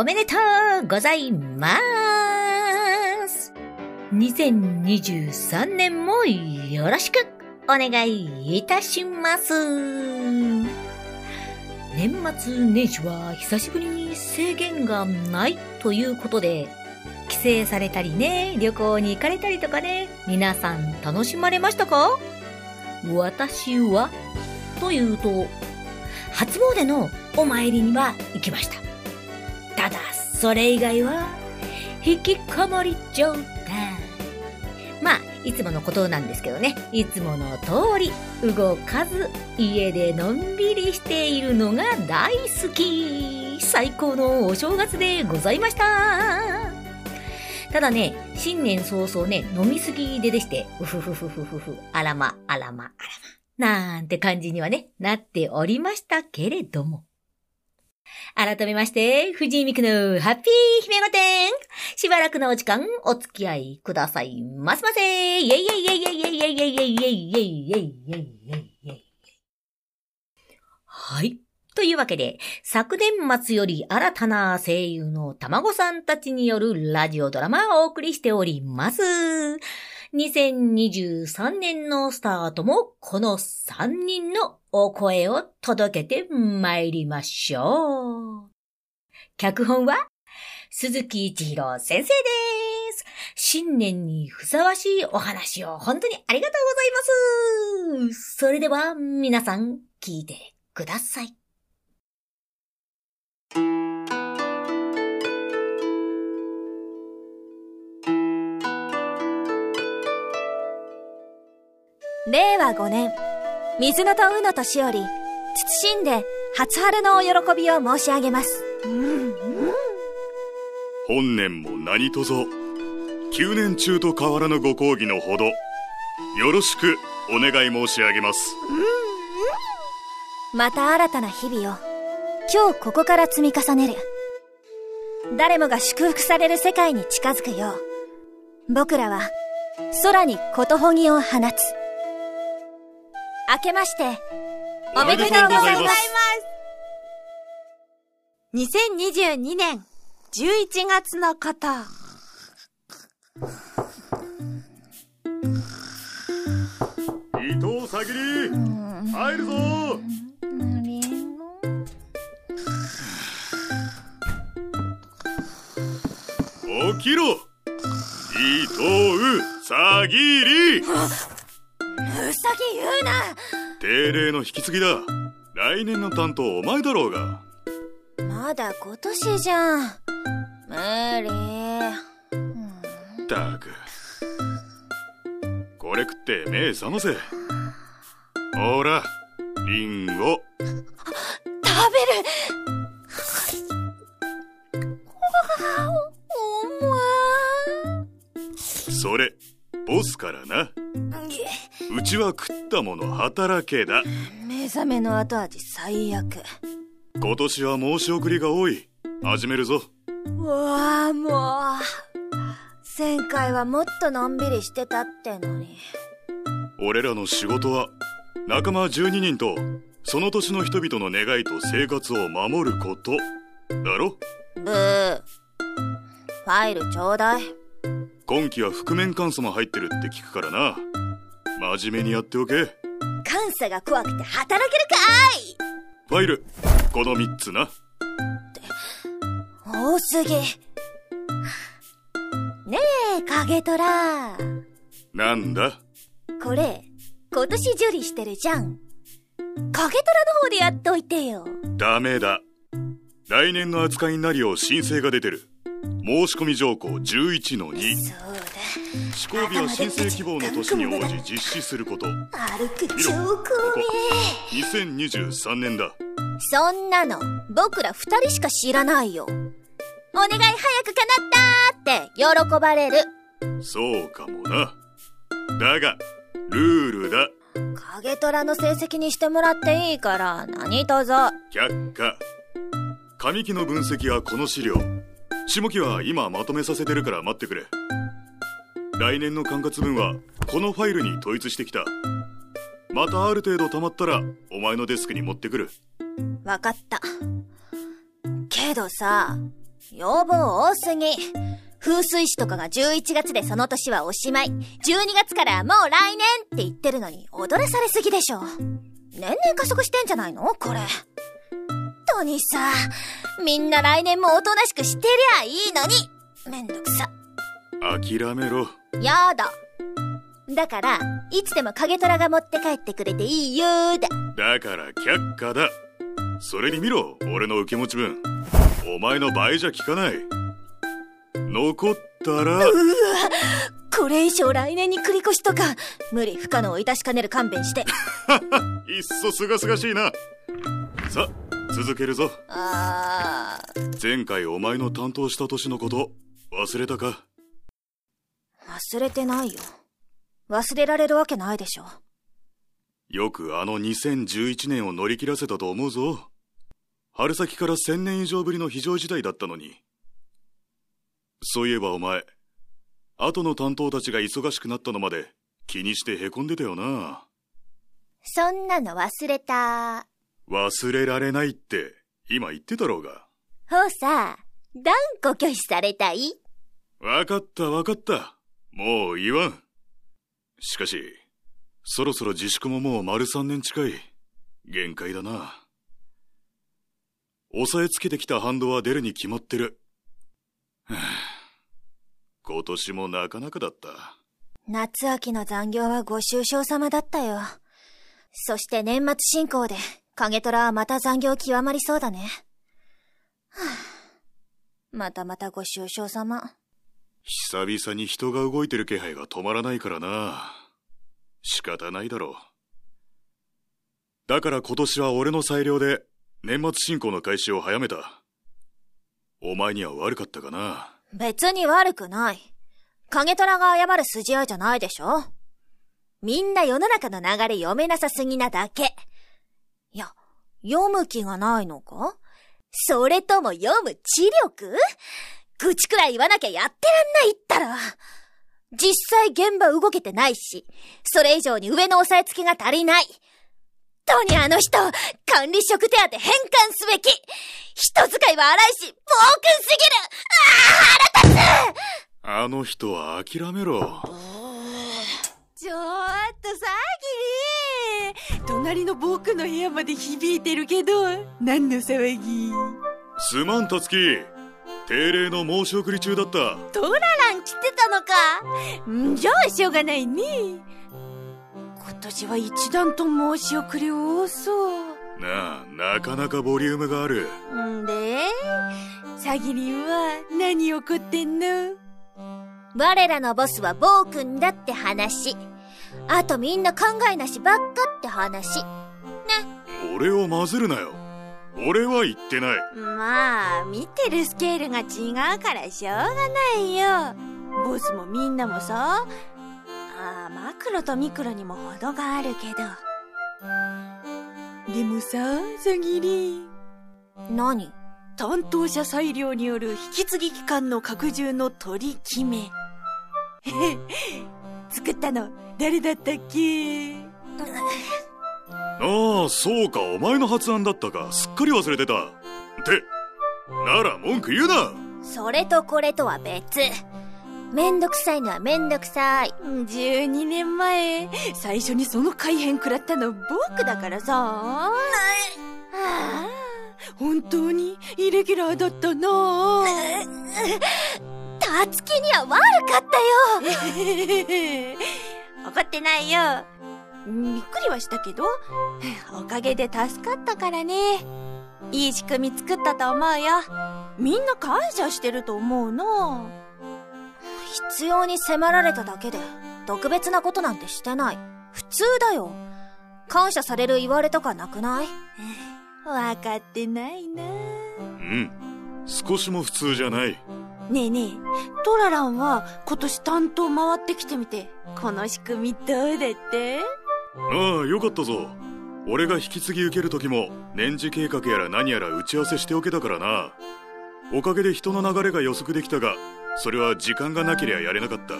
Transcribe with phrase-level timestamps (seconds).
[0.00, 0.36] おめでと
[0.84, 1.76] うございま
[3.26, 3.52] す。
[4.14, 7.26] 2023年もよろしく
[7.64, 9.52] お願いいたします。
[11.96, 16.68] 年末年始は久しぶりに制限がないということで
[17.28, 22.16] 帰省されたりね、旅行に行かれたりとかね、皆さん楽しまれましたか？
[23.12, 24.10] 私は、
[24.78, 25.48] というと、
[26.30, 28.87] 初詣のお参りには行きました。
[30.40, 31.26] それ以外は、
[32.04, 33.42] 引きこもり状態。
[35.02, 38.12] まあ、いつものことなんですけどね、いつもの通り、
[38.54, 43.58] 動かず、家でのんびりしているのが大好き。
[43.60, 46.38] 最高のお正月でございました。
[47.72, 52.92] ただね、新年早々ね、飲みすぎででして、うふふふふふふ、あらま、あらま、あら
[53.58, 57.07] ま、なんて感じにはね、なっておりましたけれども。
[58.34, 61.18] 改めまして、藤井美久のハッピー姫御殿
[61.96, 69.04] しばらくのお時間、お付き合いくださいますませイェイイェイイェイイェイイェイイェイイェイイェイイェイイェイイェイイェイイェイ
[70.84, 71.38] はい。
[71.74, 79.00] というわけで、昨年末より新たな声優の卵さんたちによるラジオドラマをお送りしております。
[80.14, 88.50] 2023年のスタートもこの3人のお声を届けて参りましょう。
[89.36, 90.08] 脚本は
[90.70, 92.08] 鈴木一郎先生で
[92.92, 93.04] す。
[93.34, 96.60] 新年にふさわしいお話を本当にありがとう
[97.94, 98.36] ございます。
[98.36, 101.34] それでは皆さん聞いてください。
[112.30, 113.10] 令和5年、
[113.80, 118.62] 水野とうの年寄り、謹んで初春のお喜びを申し上げます。
[121.06, 122.34] 本年も何卒、
[123.32, 125.52] 9年中と変わらぬご講義のほど、よ
[126.52, 126.98] ろしく
[127.30, 128.54] お願い申し上げます。
[130.52, 131.78] また新たな日々を、
[132.52, 133.94] 今日ここから積み重ねる。
[135.38, 137.70] 誰もが祝福される世界に近づくよ
[138.68, 139.22] う、僕らは、
[140.02, 141.77] 空にことほぎを放つ。
[143.50, 144.04] 明けまして、
[144.94, 146.18] おめでとうございます。
[148.54, 149.86] 2022年
[150.32, 151.66] 11月のこと。
[157.40, 158.18] 伊藤さぎり、
[159.12, 159.98] 入るぞ。
[166.98, 167.48] 起きろ。
[168.40, 170.82] 伊藤さぎり
[172.28, 173.34] うさぎ言うな。
[173.80, 174.98] 定例の引き継ぎだ。
[175.54, 177.40] 来年の担当お前だろうが。
[178.28, 179.80] まだ今年じゃん。
[180.68, 180.76] 無
[181.22, 181.30] 理。
[183.24, 183.70] ったく。
[185.78, 187.16] これ食って目覚ませ。
[188.54, 189.02] ほら
[189.66, 190.42] リンゴ。
[190.58, 190.84] 食べる。
[198.92, 199.32] それ
[199.86, 200.64] ボスからな。
[200.64, 200.77] う
[202.08, 204.02] ちは食ったもの働けだ。
[204.46, 206.42] 目覚めの後味最悪。
[207.20, 208.88] 今年は申し送りが多い。
[209.22, 209.82] 始めるぞ。
[210.24, 211.32] うわあもう。
[212.98, 215.76] 前回はもっとのんびりしてたってのに。
[216.80, 217.88] 俺らの仕事は
[218.46, 219.54] 仲間12人と
[220.02, 223.18] その年の人々の願いと生活を守ること。
[223.84, 224.16] だろ？
[224.56, 225.20] ブー。
[225.20, 227.42] ファイルちょうだい。
[228.24, 230.78] 今期は覆面監査も入ってるって聞くからな
[231.60, 232.54] 真面目にやっておけ。
[232.54, 232.70] 監
[233.58, 234.96] 査が怖くて働けるか
[235.36, 235.56] い。
[236.08, 236.44] ファイル。
[236.92, 237.68] この3つな。
[239.66, 240.34] 多すぎ
[242.66, 242.78] ね
[243.18, 244.38] え影虎。
[245.12, 245.80] なんだ？
[246.42, 246.84] これ
[247.32, 248.78] 今年受理してるじゃん。
[249.46, 249.90] 影虎の
[250.42, 251.44] 方でやっといてよ。
[251.76, 252.40] ダメだ。
[253.28, 255.48] 来年の扱いになるよう申請が出てる。
[256.04, 258.27] 申し込み条項11の2そうだ
[259.14, 262.06] 施行日は申請希望の年に応じ実施すること。
[262.06, 263.44] 歩く超高
[263.76, 265.92] 名2023年だ
[266.50, 267.18] そんなの
[267.50, 269.24] 僕ら二人しか知らないよ。
[269.24, 270.52] お願い早
[270.84, 271.30] く叶っ
[271.84, 272.98] たって喜ばれる。
[273.62, 274.74] そうかもな。
[275.58, 275.96] だが
[276.50, 277.28] ルールだ。
[277.74, 281.14] 影虎の成績にしてもらっていいから何とぞ。
[281.52, 282.16] 却下。
[283.18, 284.76] 上期の分析はこの資料。
[285.46, 287.64] 下期は今まとめさせてるから待ってくれ
[288.98, 290.14] 来年の管轄分は
[290.50, 291.84] このファイルに統一してきた
[292.90, 295.70] またある程度溜まったらお前のデスクに持ってくる
[296.44, 297.00] 分かった
[298.48, 299.36] けどさ
[299.92, 301.06] 要望多すぎ。
[301.80, 304.48] 風水師とかが11月でその年はおしまい。
[304.48, 308.40] 12月からもう来年って言ってるのに踊らされすぎでしょ。
[309.12, 310.42] 年々加速してんじゃないの？
[310.58, 310.80] これ。
[312.06, 312.72] とにさ、
[313.44, 315.94] みんな来年もおとなしくしてりゃいいのに。
[316.50, 317.08] めんどくさ。
[317.80, 318.68] 諦めろ。
[319.00, 319.50] やだ。
[320.54, 320.98] だから、
[321.30, 324.08] いつでも影虎が持って帰ってくれていいよーだ。
[324.36, 325.68] だから却下だ。
[326.40, 328.22] それに見ろ、俺の受け持ち分。
[328.86, 330.14] お前の倍じゃ効かない。
[331.34, 331.94] 残っ
[332.24, 332.60] たら、
[333.96, 335.74] これ以上来年に繰り越しとか、
[336.12, 337.84] 無理不可能を致しかねる勘弁して。
[338.88, 340.12] いっそすがすがしいな。
[341.10, 341.28] さ、
[341.74, 342.30] 続けるぞ。
[342.48, 346.10] あー、前回お前の担当した年のこと、
[346.52, 347.24] 忘れたか？
[348.68, 349.58] 忘れてないよ。
[350.50, 351.84] 忘れられるわけないでしょ。
[353.08, 356.28] よくあの2011年を乗り切らせたと思うぞ。
[357.12, 359.74] 春先から1000年以上ぶりの非常事態だったのに。
[361.42, 362.24] そういえばお前、
[363.16, 365.32] 後の担当たちが忙しくなったのまで
[365.66, 367.26] 気にして凹んでたよな。
[368.22, 370.06] そんなの忘れた。
[370.50, 371.94] 忘れられないって
[372.28, 373.26] 今言ってたろうが。
[373.70, 374.38] ほうさ、
[374.74, 376.34] 断固拒否されたい？
[377.00, 378.37] わかったわかった。
[378.72, 379.62] もう言わん。
[380.60, 381.02] しかし、
[381.84, 383.92] そろそろ自粛ももう丸3年近い。
[384.66, 385.54] 限界だな。
[387.52, 389.80] 抑えつけてきた反動は出るに決まってる。
[390.84, 391.38] は あ
[392.42, 394.18] 今年もなかなかだった。
[394.66, 397.40] 夏秋の残業はご愁傷様だったよ。
[398.32, 399.76] そして年末進行で、
[400.14, 402.28] 影虎はまた残業極まりそうだね。
[403.50, 404.18] はあ、
[404.92, 406.54] またまたご愁傷様。
[407.30, 410.50] 久々に人が動いてる気配が止まらないからな。
[411.42, 412.32] 仕方ないだろう。
[414.26, 416.04] だから今年は俺の裁量で
[416.42, 418.22] 年末進行の開始を早めた。
[419.42, 420.96] お前には悪かったかな。
[421.12, 422.54] 別に悪くない。
[423.10, 425.22] 影虎が謝る筋合いじゃないでしょ
[426.22, 428.94] みんな世の中の流れ読めなさすぎなだけ。
[429.92, 430.14] いや、
[430.62, 432.16] 読む気がないのか？
[432.70, 434.78] それとも読む知力？
[435.58, 437.76] 口くらい言わなきゃやってらんないったら。
[438.70, 440.66] 実際現場動けてないし、
[441.04, 443.06] それ以上に上の押さえつけが足りない。
[444.04, 444.78] とにあの人、
[445.26, 446.20] 管理職手当返還
[446.72, 447.10] すべき
[447.74, 448.96] 人使いは荒いし、暴
[449.40, 451.78] 君すぎるああ腹立つ
[452.22, 453.80] あの人は諦めろ。
[455.56, 456.66] ちょーっとさ
[458.30, 461.04] ぎり隣の僕の部屋まで響いてるけど、
[461.40, 462.52] 何の騒ぎ？
[463.18, 463.96] すまん、たつき。
[464.88, 466.56] 定例の申し送り中だった。
[466.72, 470.22] トララン来てたのかんじゃあしょうがないね。
[470.24, 475.20] 今年は一段と申し送り多そう。
[475.20, 477.28] なあ、なかなかボリュームがある。
[477.54, 478.28] んで、
[479.18, 481.74] さぎりんは何怒ってんの？
[482.74, 485.36] 我らのボスは暴君だって話。
[486.06, 487.62] あとみんな考えなしばっか
[487.98, 488.64] って話。
[489.94, 490.92] 俺を混ぜるなよ。
[491.66, 492.58] 俺は言ってない。
[492.76, 497.14] まあ、見てるスケールが違うからしょうがないよ。
[497.64, 499.04] ボスもみんなもさ。
[500.00, 502.58] あマクロとミクロにも程があるけど。
[504.72, 505.18] でもさ、
[505.58, 506.46] さぎり。
[507.30, 507.72] 何？
[508.16, 512.38] 担当者裁量による引き継ぎ期間の拡充の取り決め。
[512.38, 513.78] へへ
[514.70, 515.28] 作ったの
[515.58, 516.94] 誰だったっけ？
[518.80, 521.08] ああ、そうか、お前の発案だったか。
[521.10, 521.94] すっかり忘れてた。
[521.94, 522.06] っ
[522.64, 522.84] て、
[523.66, 524.72] なら文句言うな。
[525.02, 526.60] それとこれとは別。
[527.52, 529.34] めんどくさいのはめんどくさい。
[529.42, 534.14] 12年前、最初にその改変食らったの僕だからさ。
[534.14, 534.70] あ
[535.74, 536.28] あ、
[536.98, 539.64] 本当にイレギュラーだったな
[541.40, 542.28] たつきには悪
[542.70, 543.56] かったよ
[545.48, 546.44] 怒ってないよ。
[547.08, 548.24] びっくりはしたけど、
[549.18, 550.74] おかげで助かったからね。
[551.72, 553.26] いい仕組み作ったと思うよ。
[553.98, 555.84] みんな感謝してると思うな。
[557.70, 559.18] 必要に迫られただけで、
[559.66, 561.18] 特別なことなんてしてない。
[561.52, 562.30] 普通だよ。
[563.08, 564.86] 感謝される言われとかなくない？
[565.86, 567.22] わかってないな。
[567.22, 568.30] うん。
[568.86, 570.18] 少しも普通じゃない。
[570.70, 571.10] ねえねえ、
[571.64, 574.50] トラランは今年担当回ってきてみて、
[574.80, 576.60] この仕組みどうだって
[577.30, 578.28] ああ、よかったぞ。
[578.86, 583.32] 俺が引き継ぎ受ける時も、年次計画やら何やら打ち合わせしておけたからな。
[584.14, 585.94] おかげで人の流れが予測できたが、
[586.36, 588.14] それは時間がなけりゃやれなかった。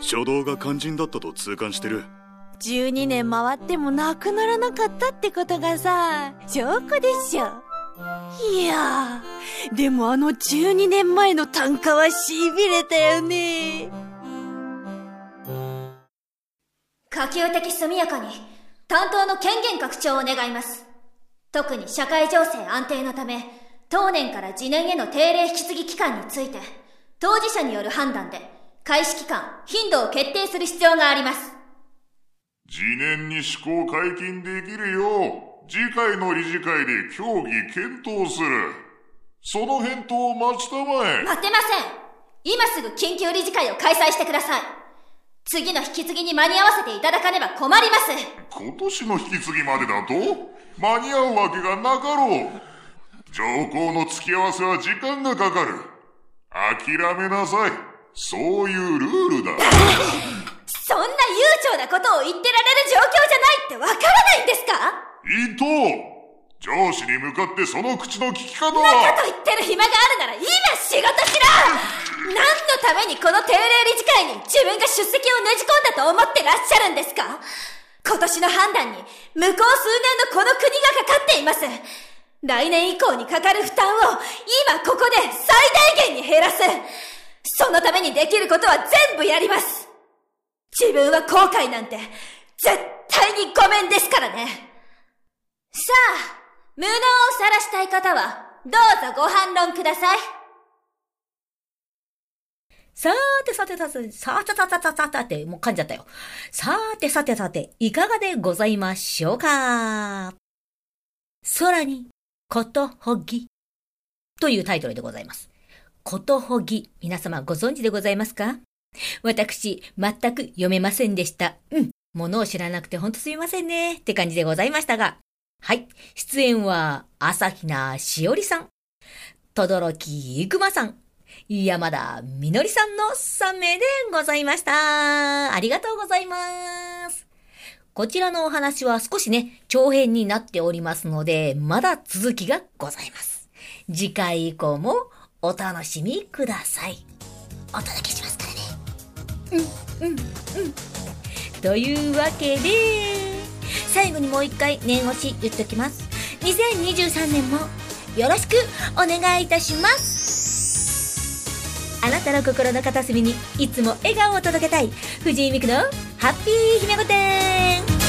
[0.00, 2.04] 初動が肝心だったと痛感してる。
[2.60, 7.70] 12年回ってもなくならなかったってことがさ、証拠でしょ。
[8.52, 9.22] いや、
[9.72, 14.09] でもあの12年前の単価は痺れたよね。
[17.20, 18.28] 可及的速やかに
[18.88, 20.86] 担当の権限拡張を願います。
[21.52, 23.44] 特に社会情勢安定のため、
[23.90, 26.58] 当年から次年への定例引き継ぎ期間について、
[27.18, 28.40] 当事者による判断で、
[28.84, 31.52] 開始期間、頻度を決定する必要があります。
[32.70, 38.72] 次年に施行解禁できるよう、次回の理事会で協議検討する。
[39.42, 41.22] その返答を待ちたまえ。
[41.24, 42.00] 待てません
[42.44, 44.79] 今すぐ緊急理事会を開催してください
[45.44, 48.12] 次の引き継ぎに間に合わせていただかねば困ります
[48.50, 50.14] 今年の引き継ぎまでだと
[50.78, 52.48] 間に合うわけがなかろう。
[53.32, 55.74] 上皇の付き合わせは時間がかかる。
[56.50, 57.72] 諦めなさい。
[58.14, 59.52] そういうルールだ。
[60.66, 61.10] そんな悠
[61.62, 64.72] 長なことを言ってられる状況じゃないってわからないんですか？
[65.24, 66.09] 伊藤
[66.60, 70.44] 上司に向かってその口の聞き方なはかと言ってる暇があるなら今
[70.76, 71.48] 仕事しろ。
[72.20, 72.44] 何の
[72.84, 77.40] ためにこの定例理事会に自分が出席をねじ込んだと思ってらっしゃるんですか？
[78.04, 79.56] 今年の判断に向こう数年
[80.28, 81.64] のこの国がかかっています。
[82.44, 84.20] 来年以降にかかる負担を
[84.68, 85.56] 今ここで最
[85.96, 86.60] 大限に減らす。
[87.56, 89.88] そのためにできることは全部やります。
[90.78, 91.96] 自分は後悔なんて
[92.60, 92.76] 絶
[93.08, 94.68] 対にごめんですからね。
[95.72, 95.92] さ
[96.36, 96.39] あ
[96.76, 96.96] 無能を
[97.38, 98.72] 晒したい方は、どう
[99.06, 100.18] ぞご反論ください。
[102.94, 106.06] さーてさてさて、さてさてさてさてさて、もう噛んじゃったよ。
[106.52, 110.34] さーてさてさて、いかがでございましょうか
[111.58, 112.08] 空に、
[112.48, 113.46] ことほぎ。
[114.40, 115.50] というタイトルでございます。
[116.02, 118.58] ことほぎ、皆様ご存知でございますか？
[119.22, 121.56] 私、全く読めませんでした。
[121.70, 121.90] うん。
[122.12, 123.94] ものを知らなくてほんとすみませんね。
[123.94, 125.18] って感じでございましたが。
[125.60, 125.88] はい。
[126.14, 128.68] 出演は、朝比奈しおりさん、
[129.54, 130.96] とどろきいくまさん、
[131.48, 135.52] 山田みのりさんの3名でございました。
[135.52, 137.26] ありがとうございます。
[137.92, 143.50] こちらのお話は少しね、長編になっておりますので、まだ続きがございます。
[143.92, 144.94] 次回以降も
[145.42, 147.04] お楽しみください。
[147.74, 149.66] お届けしますからね。
[150.00, 150.20] うん、うん、うん。
[151.60, 153.29] というわけで、
[153.92, 156.08] 最後にもう一回念押し言っておきます。
[156.40, 157.58] 2023年も
[158.16, 158.54] よろしく
[158.94, 160.20] お願いいたします。
[162.02, 164.90] あなたの心の片隅にいつも笑顔を届けたい
[165.22, 165.80] 藤井美久の
[166.18, 167.99] ハッピー姫御殿